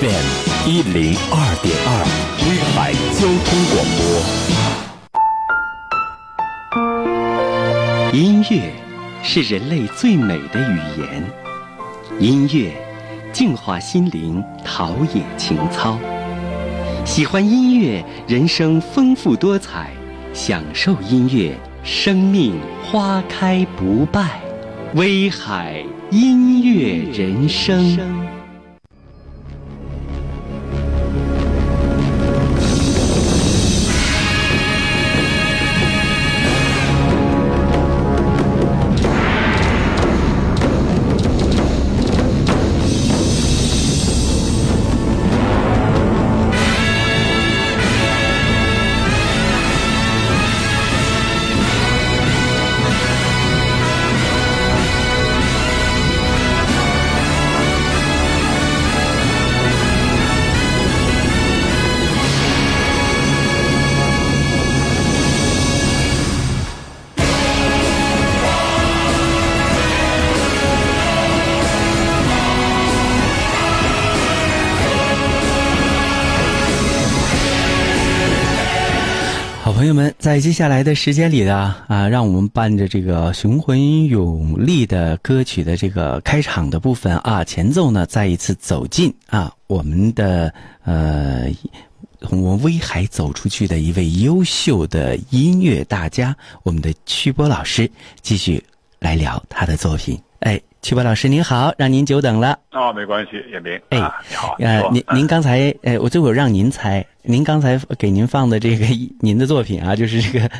[0.00, 0.26] FM
[0.68, 1.90] 一零二点二，
[2.46, 4.00] 威海交通广播。
[8.16, 8.72] 音乐
[9.24, 11.24] 是人类最美的语言，
[12.20, 12.72] 音乐
[13.32, 15.98] 净化心灵，陶冶情操。
[17.04, 19.88] 喜欢音乐，人生丰富多彩；
[20.32, 22.54] 享受音乐，生命
[22.84, 24.40] 花开不败。
[24.94, 28.37] 威海音乐人生。
[79.98, 91.50] 们，在接下来的时间里呢，啊，让我们伴着这个雄浑有力的歌曲的这个开场的部分啊，前奏呢，再一次走进啊，我们的呃，
[92.20, 97.90] 从我们威海走出去的一位优秀的音乐大家，我们的曲波老师，
[98.22, 98.62] 继续
[99.00, 100.16] 来聊他的作品。
[100.40, 102.58] 哎，曲波老师您好，让您久等了。
[102.70, 103.74] 哦，没关系，叶明。
[103.90, 103.98] 哎，
[104.30, 104.56] 你好。
[104.58, 107.04] 呃，您您刚才，哎，我最后让您猜。
[107.20, 108.86] 您刚才给您放的这个
[109.20, 110.50] 您的作品啊，就是这个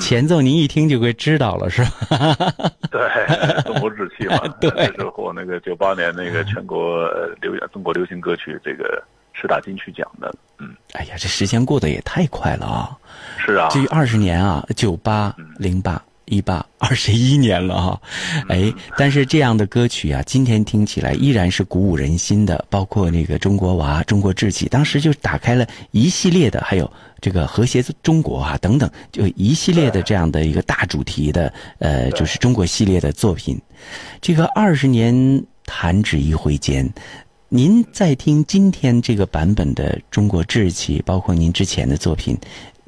[0.00, 2.36] 前奏，您一听就会知道了，是吧？
[2.90, 4.36] 对，中国日气嘛。
[4.60, 7.08] 对，是获那个九八年那个全国
[7.40, 9.00] 流中国流行歌曲这个
[9.32, 10.34] 十大金曲奖的。
[10.58, 12.98] 嗯，哎呀，这时间过得也太快了啊！
[13.38, 16.02] 是啊，这二十年啊，九八零八。
[16.30, 18.00] 一八二十一年了哈，
[18.48, 22.64] 哎，但是这样的歌曲啊，今天听起来依然是鼓舞人心的。
[22.70, 26.90] 包括那个中国娃、中国志气，当时就打开了一系列的，还有
[27.20, 33.58] 这个和谐中国啊等等，就一系列的这样的一个大主题的，呃，就是中国系列的作品。
[34.20, 36.88] 这个二十年弹指一挥间，
[37.48, 42.36] 您在听今天这个版本的中国志气，包括您之前的作品。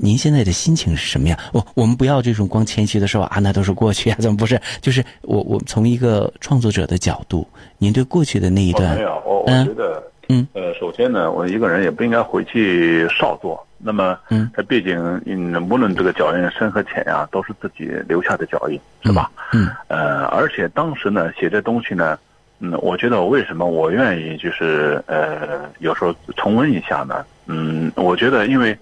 [0.02, 1.38] 您现在的心情是什么样？
[1.52, 4.58] 我我们不要这种光谦虚的说啊，那都是过去啊，怎么不是？
[4.80, 7.46] 就是我我从一个创作者的角度，
[7.76, 13.62] 您对过去的那一段，没有，我我觉得，嗯，呃，首先呢，我一个人也不应该回去少做。
[13.76, 14.96] 那么，嗯，他毕竟，
[15.26, 19.30] 嗯，无论这个脚印深和浅呀，都是自己留下的脚印，是吧？
[19.52, 22.18] 嗯，呃，而且当时呢，写这东西呢，
[22.60, 27.24] 嗯，我觉得我为什么我愿意就是呃，有时候重温一下呢？
[27.46, 28.74] 嗯，我觉得因为。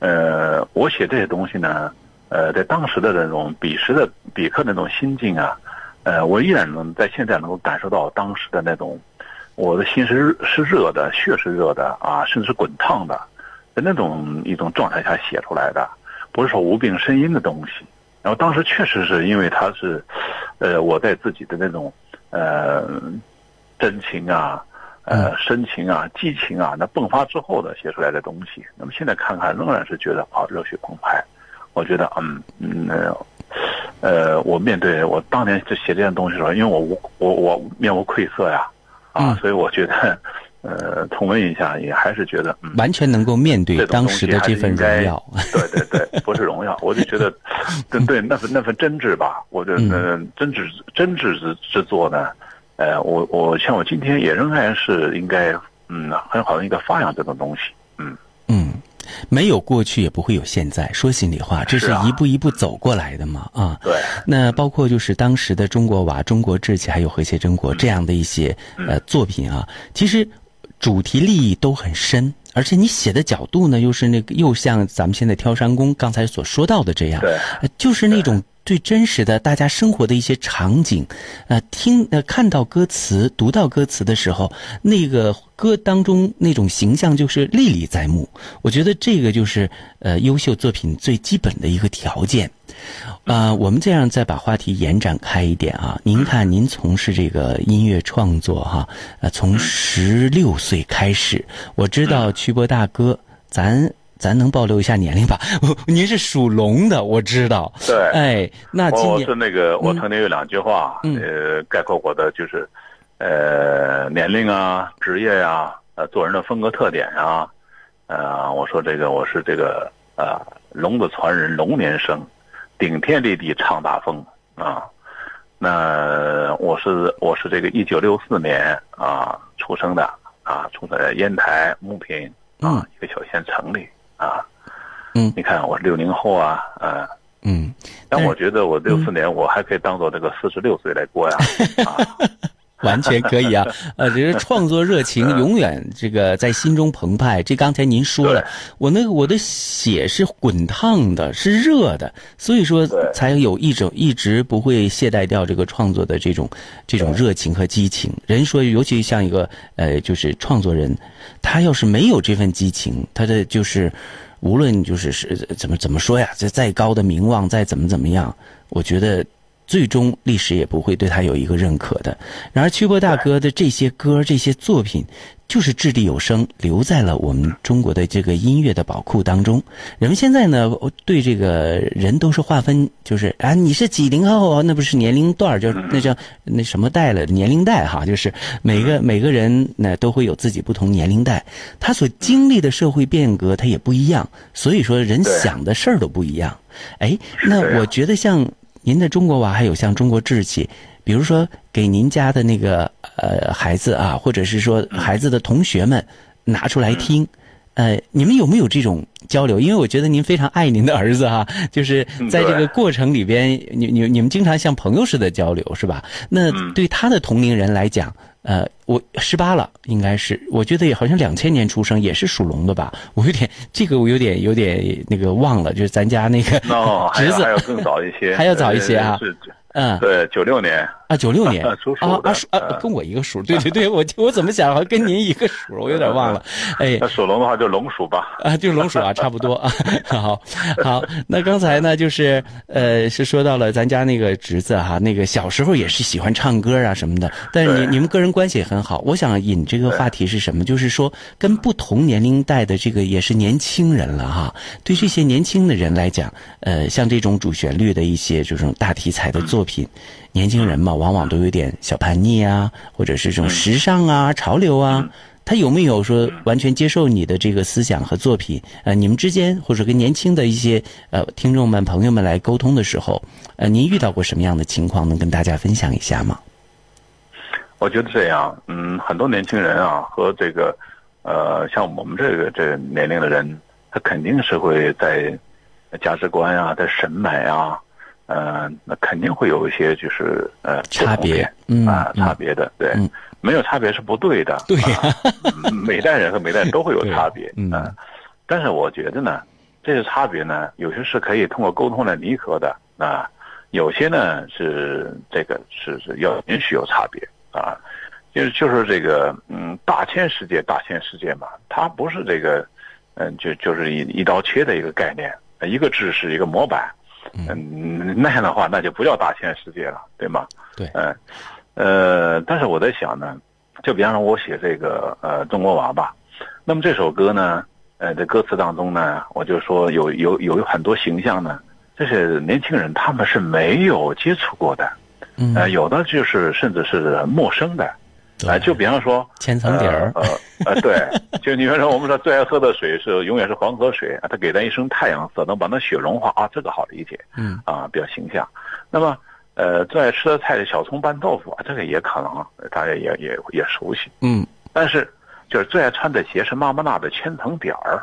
[0.00, 1.92] 呃，我写这些东西呢，
[2.30, 5.56] 呃，在当时的那种彼时的笔客那种心境啊，
[6.04, 8.98] 呃，我依然能在现在能够感受到当时的那种，
[9.56, 13.20] 我的心是是热的，血是热的啊，甚至是滚烫的，
[13.74, 15.86] 在那种一种状态下写出来的，
[16.32, 17.84] 不是说无病呻吟的东西。
[18.22, 20.02] 然后当时确实是因为它是，
[20.58, 21.92] 呃，我在自己的那种
[22.30, 22.88] 呃
[23.78, 24.64] 真情啊。
[25.04, 31.22] 呃，深情啊，激情啊，那迸发之后的写出来的东西，那么现在看看，仍然是觉得啊，热血澎湃。
[31.72, 32.88] 我觉得，嗯嗯，
[34.00, 38.68] 呃，我面对我当年就写这件东西的时候，因为我无我我面无愧色呀，
[39.12, 40.18] 啊，所以我觉得，
[40.62, 45.22] 呃，重温一下也还是觉得完全能够面对当时的这份荣耀。
[45.52, 47.32] 对对对，不是荣耀，我就觉得，
[47.88, 49.78] 对对，那份那份真挚吧，我觉得
[50.36, 52.28] 真挚真挚之之作呢。
[52.80, 55.52] 呃，我我像我今天也仍然是应该，
[55.88, 57.60] 嗯，很好的一个发扬这种东西，
[57.98, 58.16] 嗯
[58.48, 58.72] 嗯，
[59.28, 60.90] 没有过去也不会有现在。
[60.94, 63.92] 说心里话，这是一步一步走过来的嘛，啊，对。
[64.26, 68.56] 那包括就是当时的中国娃、中国志气，还有和谐中国这样的一些
[68.88, 70.26] 呃作品啊，其实
[70.78, 77.38] 主题利益都很深，而且你写的角度呢，又是那个又像咱们现在挑山工刚才所说到的这样，对，
[77.76, 78.42] 就是那种。
[78.64, 81.04] 最真实的大家生活的一些场景，
[81.48, 84.52] 呃，听呃看到歌词、读到歌词的时候，
[84.82, 88.28] 那个歌当中那种形象就是历历在目。
[88.62, 89.68] 我觉得这个就是
[89.98, 92.50] 呃优秀作品最基本的一个条件。
[93.24, 98.88] 啊，我们这样再把话题延展开一点啊，您看您从事这个音乐创作哈，
[99.20, 103.18] 呃，从十六岁开始，我知道曲波大哥，
[103.50, 103.92] 咱。
[104.20, 105.38] 咱能暴露一下年龄吧？
[105.88, 107.72] 您是属龙的，我知道。
[107.86, 112.68] 对，哎，那今年我是那个，我曾经有两句话，呃，概括我的就是，
[113.16, 117.48] 呃，年龄啊，职业呀，呃做人的风格特点啊，
[118.08, 120.38] 呃，我说这个我是这个呃
[120.70, 122.22] 龙的传人，龙年生，
[122.78, 124.22] 顶天立地唱大风
[124.54, 124.84] 啊。
[125.62, 130.04] 那我是我是这个一九六四年啊出生的
[130.42, 132.30] 啊，出在烟台牟平
[132.60, 133.88] 啊一个小县城里
[134.20, 134.44] 啊。
[135.14, 137.08] 嗯，你看我是六零后啊，啊。
[137.42, 137.72] 嗯，
[138.08, 141.36] 但我觉得我六四年我还可以当做这个四十六岁来过呀，
[142.84, 143.66] 完全可以啊。
[143.96, 147.42] 呃，这个创作热情 永远这个在心中澎湃。
[147.42, 148.44] 这刚才您说了，
[148.78, 156.48] 我那个我的血是滚烫的，是热的，所以说才有一种一直不会懈怠掉这个创作的这种
[156.86, 158.12] 这种热情和激情。
[158.26, 160.96] 人说，尤其像一个呃，就是创作人，
[161.42, 163.92] 他要是没有这份激情，他的就是。
[164.42, 168.34] 无论就是是怎么怎么说呀，这再高的名望，再怎么怎么样，
[168.70, 169.22] 我觉得。
[169.70, 172.18] 最终历史也不会对他有一个认可的。
[172.52, 175.04] 然而，曲波大哥的这些歌、这些作品，
[175.46, 179.62] 就是掷地有声，留在了我们中国的这个音乐的宝库当中。
[180.00, 180.72] 人们现在呢，
[181.04, 184.60] 对这个人都是划分，就是啊，你是几零后？
[184.60, 187.24] 那不是年龄段，就那叫那什么代了？
[187.26, 191.44] 年龄代哈，就是每个每个人呢都会有自己不同年龄代，
[191.78, 196.58] 他所经历的社会变革他也不一样，所以说人想的事儿都不一样。
[196.98, 198.44] 哎，那我觉得像。
[198.82, 200.68] 您的中国娃还有像中国志气，
[201.04, 206.04] 比如说给您家的那个呃孩子啊，或者是说孩子的同学们
[206.44, 207.26] 拿出来听，
[207.74, 209.60] 呃，你们有没有这种交流？
[209.60, 216.02] 因为我觉得您非常爱您的儿子哈， 就是在这个过程里边，你你你们经常像朋友似的交流，是吧？
[216.28, 218.14] 那对他的同龄人来讲。
[218.42, 222.92] 呃，我十八了，应该是，我觉得也好像两千年出生，也是属龙的吧？
[223.14, 226.58] 我有点这个，我有点有点那个忘了，就是咱家那个
[227.14, 229.18] 侄子还要更早一些， 还要早一些啊。
[229.72, 236.42] 嗯，对，九六年啊，九六年 属鼠啊啊啊，跟我一个属，对对对，我我怎么想，好像跟您一个属，我有点忘了。
[236.78, 238.36] 哎，那属龙的话就龙鼠吧？
[238.42, 239.72] 啊，就龙鼠啊， 差不多啊。
[240.06, 240.40] 好，
[240.82, 249.00] 好，那刚才呢，就是呃，是说到了咱家那个侄子哈，那个小时候也是喜欢唱歌啊什么的，但是你你们个人关系也很好。
[249.06, 250.64] 我想引这个话题是什么？
[250.64, 254.52] 就是说，跟不同年龄代的这个也是年轻人了哈。
[254.82, 259.59] 对这些年轻的人来讲，呃，像这种主旋律的一些这种大题材的作。
[259.60, 259.86] 作品，
[260.32, 265.06] 年轻人嘛，往往都有点小叛逆啊，或者是这种时尚啊、潮流啊。
[265.44, 268.62] 他有没有说完全接受你的这个思想和作品？
[268.84, 273.22] 呃，你们之间或者跟年轻的一些呃听众们、朋友们来沟通的时候，
[273.56, 275.06] 呃，您遇到过什么样的情况？
[275.06, 276.40] 能跟大家分享一下吗？
[277.78, 280.74] 我觉得这样，嗯，很多年轻人啊，和这个
[281.20, 285.38] 呃，像我们这个这年龄的人，他肯定是会在
[286.00, 287.78] 价值观啊，在审美啊。
[288.32, 291.42] 嗯，那肯定会有一些就是呃差别，
[291.84, 292.94] 啊差别的，对，
[293.40, 294.78] 没有差别是不对的， 对，
[295.84, 297.72] 每代人和每代人都会有差别， 嗯，
[298.46, 299.42] 但是我觉得呢，
[299.82, 303.28] 这些差别呢，有些是可以通过沟通来弥合的，啊，
[303.72, 307.76] 有些呢是这个是是要允许有差别啊，
[308.32, 312.64] 就是就是这个嗯大千世界大千世界嘛，它不是这个
[313.14, 315.34] 嗯就就是一一刀切的一个概念，
[315.68, 316.88] 一个制式一个模板。
[317.32, 320.46] 嗯，那样的话，那就不叫大千世界了，对吗？
[320.76, 321.14] 对，嗯，
[321.74, 323.36] 呃，但是我在想呢，
[323.82, 326.14] 就比方说，我写这个呃中国娃吧，
[326.64, 327.64] 那么这首歌呢，
[327.98, 331.60] 呃，在歌词当中呢，我就说有有有很多形象呢，
[331.96, 334.90] 这些年轻人他们是没有接触过的，
[335.54, 337.90] 呃，有的就是甚至是陌生的。
[338.48, 340.22] 哎，就比方说千层底儿，呃
[340.66, 341.08] 呃，对，
[341.42, 348.46] 就你比方说，我们说最爱喝的水是永远是黄河水啊，它给咱一身太阳色，能把那雪融化啊，这个好理解，嗯，啊，比较形象。
[348.90, 349.16] 那么，
[349.54, 354.46] 呃，最爱吃的菜是小葱拌豆腐啊，这个也可能大家也也也熟悉，嗯。
[354.72, 355.12] 但是，
[355.48, 358.02] 就是最爱穿的鞋是妈妈纳的千层底儿，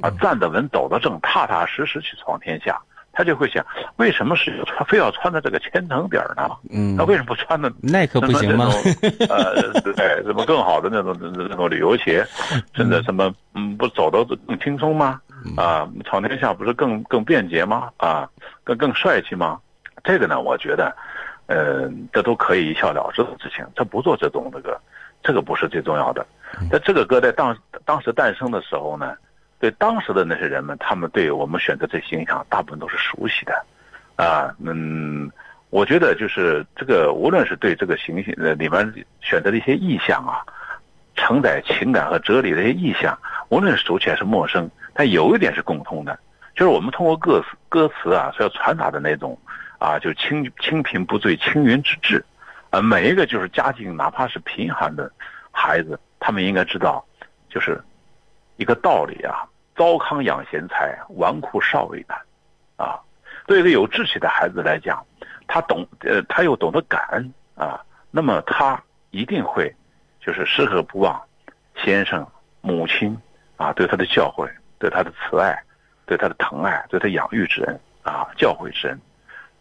[0.00, 2.80] 啊，站得稳，走得正，踏踏实实去闯天下。
[3.18, 6.48] 他就会想，为什么是穿非要穿的这个千层底儿呢？
[6.70, 8.66] 嗯，那为什么不穿的耐克不行吗？
[9.28, 12.24] 呃，对，什么更好的那种那种旅游鞋，
[12.74, 15.20] 甚至什么嗯，不走的更轻松吗？
[15.56, 17.90] 啊，闯天下不是更更便捷吗？
[17.96, 18.30] 啊，
[18.62, 19.58] 更更帅气吗？
[20.04, 20.94] 这个呢，我觉得，
[21.46, 23.66] 呃，这都可以一笑了之的事情。
[23.74, 24.80] 他不做这种这个，
[25.24, 26.24] 这个不是最重要的。
[26.70, 29.16] 但这个歌在当当时诞生的时候呢？
[29.58, 33.66] 对当时的那些人们，他们对我们选择这形象，大部分都是熟悉的，
[34.16, 35.30] 啊，嗯，
[35.70, 40.46] 我觉得就是这个，无论是对这个形象呃里面选择的一些意象啊，
[41.16, 46.18] 承载情感和哲理的一些意象，无论是熟悉还是陌生，但有一点是共通的，
[46.54, 49.36] 就是我们通过歌词歌词啊，所要传达的那种
[49.78, 52.24] 啊，就是清清贫不醉青云之志，
[52.70, 55.10] 啊，每一个就是家境哪怕是贫寒的
[55.50, 57.04] 孩子，他们应该知道。
[57.50, 57.82] 就是
[58.58, 62.18] 一个道理啊：糟糠养贤才，纨绔少为难。
[62.76, 63.00] 啊，
[63.46, 65.02] 对一个有志气的孩子来讲，
[65.46, 69.74] 他懂呃，他又懂得感恩啊，那么他一定会
[70.20, 71.20] 就是时刻不忘
[71.76, 72.26] 先生、
[72.60, 73.16] 母亲
[73.56, 74.48] 啊对他的教诲、
[74.78, 75.56] 对他的慈爱、
[76.06, 79.00] 对他的疼爱、对他养育之恩啊教诲之恩。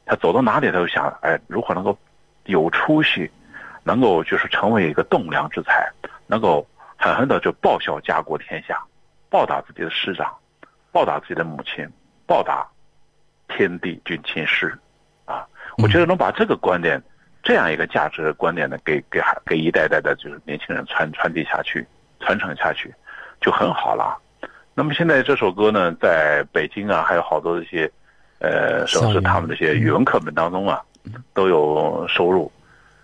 [0.05, 1.97] 他走到哪里，他都想哎，如何能够
[2.45, 3.29] 有出息，
[3.83, 5.91] 能够就是成为一个栋梁之才，
[6.27, 6.67] 能够
[7.07, 8.81] 狠狠的就报效家国天下，
[9.29, 10.33] 报答自己的师长，
[10.91, 11.87] 报答自己的母亲，
[12.25, 12.67] 报答
[13.47, 14.77] 天地君亲师，
[15.25, 15.45] 啊，
[15.77, 17.01] 我觉得能把这个观点，
[17.43, 21.85] 这样一个价值观点呢，给给孩给一代代的就是年轻人传传递下去，
[22.19, 22.93] 传承下去，
[23.41, 24.17] 就很好了。
[24.73, 27.91] 那么现在这首歌呢，在北京啊，还有好多这些。
[28.39, 30.79] 呃，省市他们这些语文课本当中啊，
[31.33, 32.51] 都有收入。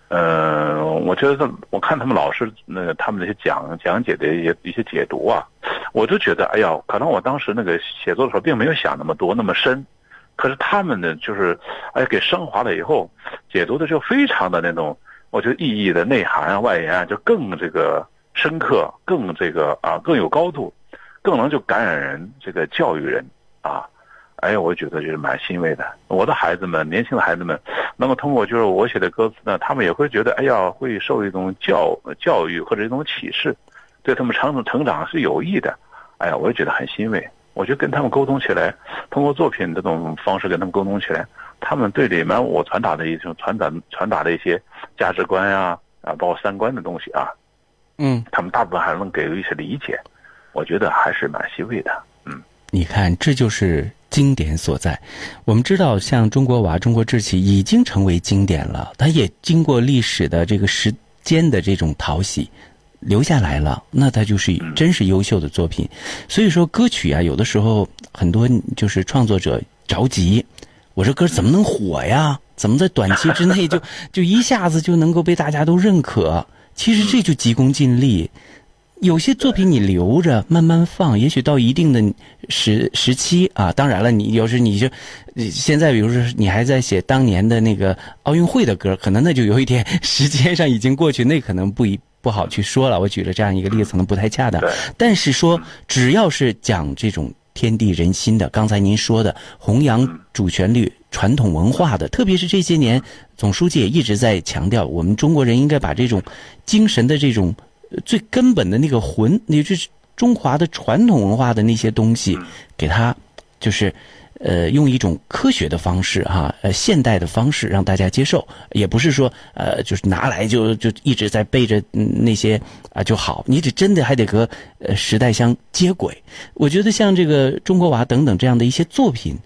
[0.08, 5.44] 嗯，我觉得我看他们老师那个他们那些讲讲解的一些一些解读啊，
[5.92, 9.84] 我就觉得，哎呀，可能我当时那个写作的时候并没有想那么多那么深，
[10.36, 11.58] 可是他们呢，就是
[11.94, 13.10] 哎给升华了以后，
[13.50, 14.96] 解读的就非常的那种，
[15.30, 20.72] 我觉得意义的内涵啊外延啊就更这个深刻，更这个啊更有高度，
[21.22, 23.24] 更能就感染人，这个教育人
[23.62, 23.88] 啊。
[24.44, 25.90] 哎，我觉得就是蛮欣慰的。
[26.08, 27.58] 我的孩子们，年轻的孩子们，
[27.96, 33.56] 那么通过就是我写的歌词呢，他们也会觉得，哎呀，会受一种教教育或者一种启示，
[34.02, 35.74] 对他们成成长是有益的。
[36.18, 37.26] 哎呀，我也觉得很欣慰。
[37.54, 38.74] 我就跟他们沟通起来，
[39.08, 41.26] 通过作品这种方式跟他们沟通起来，
[41.58, 44.60] 他们对里面我传达的一种传达传达的一些
[44.98, 47.32] 价值观呀啊，包括三观的东西啊，
[47.96, 49.98] 嗯，他们大部分还能给予一些理解。
[50.52, 51.90] 我觉得还是蛮欣慰的。
[52.26, 53.90] 嗯，你看，这就是。
[54.14, 54.96] 经典所在，
[55.44, 58.92] 我们知道，像中国娃、中国志气已经成为经典了。
[58.96, 60.94] 它也经过历史的这个时
[61.24, 62.48] 间的这种淘洗，
[63.00, 63.82] 留下来了。
[63.90, 65.88] 那它就是真是优秀的作品。
[66.28, 70.46] 所以说，歌曲啊，有的时候很多就是创作者着急，
[70.94, 72.38] 我这歌怎么能火呀？
[72.54, 76.46] 怎么在短期之内就就一下子就能够被大家都认可？
[76.76, 78.30] 其实这就急功近利。
[79.04, 82.02] 有些作品你留着慢慢放，也许到一定的
[82.48, 84.88] 时时期啊，当然了，你要是你就
[85.50, 92.98] 现在，比如说你还在写当年的那个奥运会的歌，可能那就有一点时间上已经过去，那可能不一不好去说了。
[92.98, 94.62] 我举了这样一个例子，可能不太恰当。
[94.96, 103.02] 但是说，只要是讲这种天地人心的，刚才您说的弘扬主旋律、传统文化的，特别是这些年
[103.36, 106.22] 总书记也一直在强调，我们中国人应该把这种
[106.64, 107.54] 精神的这种。
[108.04, 112.38] 最根本的那个魂，也就是中华的传统文化的那些东西，
[112.76, 113.14] 给他
[113.58, 113.92] 就是，
[114.40, 122.60] 呃，用一种科学的方式哈，呃，现代的方式让大家接受，也不是说呃，就是拿来就就一直在背着那些
[122.92, 124.48] 啊就好，你得真的还得和
[124.78, 126.16] 呃时代相接轨。
[126.54, 129.36] 我觉得像这个中国娃等等这样的一些作品，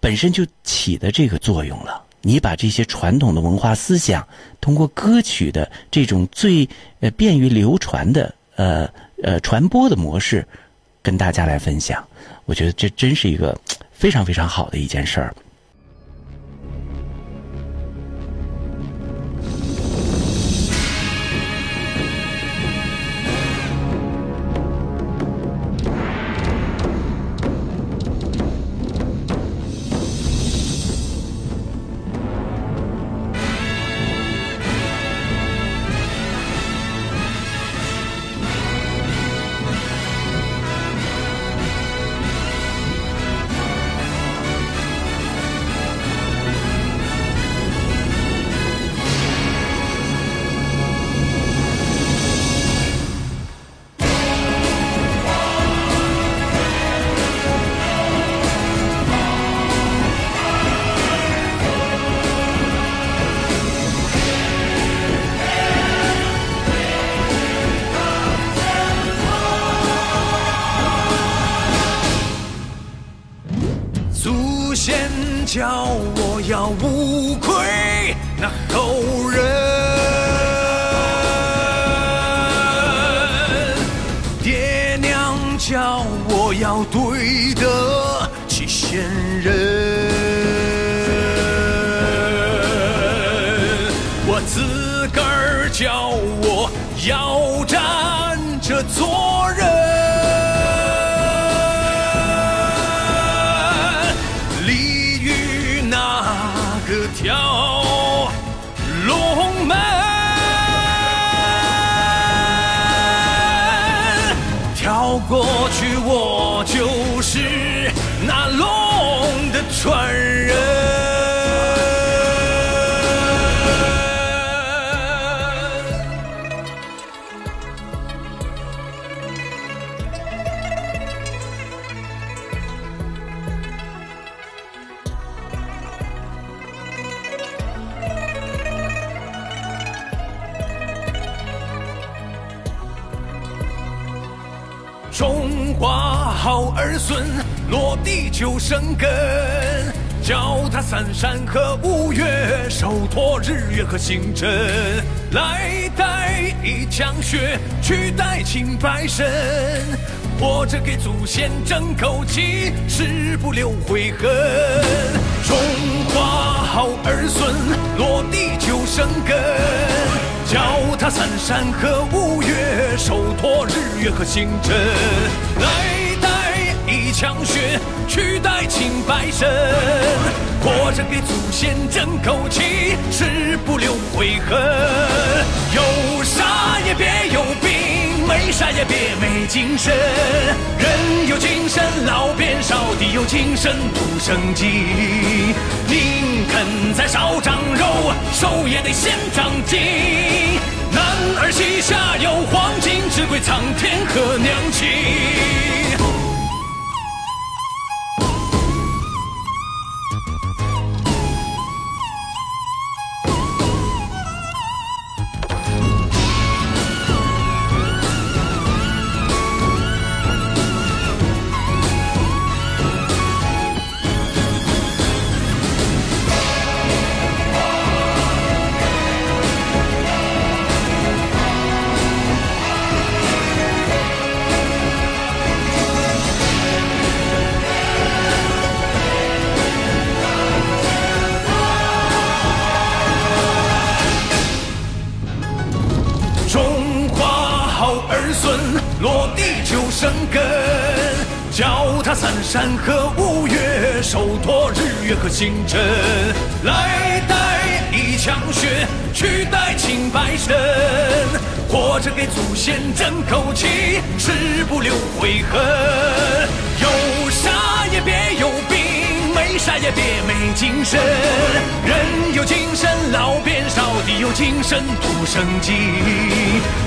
[0.00, 2.03] 本身就起的这个作用了。
[2.26, 4.26] 你把这些传统的文化思想，
[4.60, 6.66] 通过歌曲的这种最
[7.00, 8.88] 呃便于流传的呃
[9.22, 10.44] 呃传播的模式，
[11.02, 12.02] 跟大家来分享，
[12.46, 13.54] 我觉得这真是一个
[13.92, 15.34] 非常非常好的一件事儿。
[95.74, 96.70] 叫我
[97.04, 99.73] 要站着做人。
[148.34, 149.08] 落地就生根。
[150.22, 154.48] 脚踏三山和五岳，手托日月和星辰。
[155.32, 159.30] 来带一腔血，去带青白身。
[160.40, 164.28] 活着给祖先争口气，誓不留悔恨。
[165.46, 165.56] 中
[166.08, 167.54] 华好儿孙，
[167.98, 169.36] 落地就生根。
[170.46, 174.74] 脚踏三山和五岳，手托日月和星辰。
[175.60, 177.78] 来带一腔血，
[178.14, 179.50] 取代清白身。
[180.62, 184.56] 活着给祖先争口气，誓不留悔恨。
[185.74, 189.92] 有啥也别有病，没啥也别没精神。
[190.78, 194.86] 人有精神，老变少；地有精神，不生金。
[195.88, 199.80] 宁肯再少长肉，手也得先长筋。
[200.92, 201.02] 男
[201.42, 204.86] 儿膝下有黄金，只归苍天和娘亲。
[252.54, 255.80] 山河五岳，手托日月和星辰。
[256.62, 260.54] 来带一腔血，去带清白身。
[261.68, 264.30] 活着给祖先争口气，誓
[264.68, 266.43] 不留悔恨。
[269.64, 271.00] 啥也别没精神。
[271.86, 275.74] 人有精神，老变少；地有精神，土生金。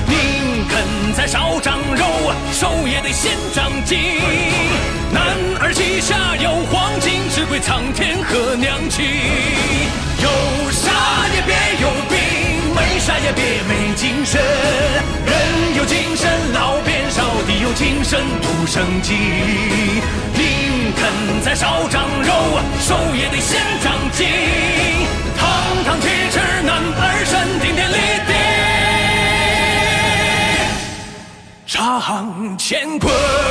[0.06, 2.06] 宁肯再少长肉，
[2.52, 3.98] 瘦也得先长筋。
[5.12, 5.24] 男
[5.60, 9.04] 儿膝下有黄金，只归苍天和娘亲。
[10.22, 10.30] 有
[10.70, 12.16] 啥也别有病，
[12.76, 14.40] 没啥也别没精神。
[15.26, 15.34] 人
[15.78, 19.18] 有精神，老变少；地有精神，土生金。
[20.38, 22.17] 宁肯再少长
[22.58, 24.28] 肉，手也得先长筋。
[25.38, 25.48] 堂
[25.86, 27.96] 堂七尺男儿身，顶天立
[28.28, 28.34] 地，
[31.68, 32.02] 掌
[32.58, 33.47] 乾坤。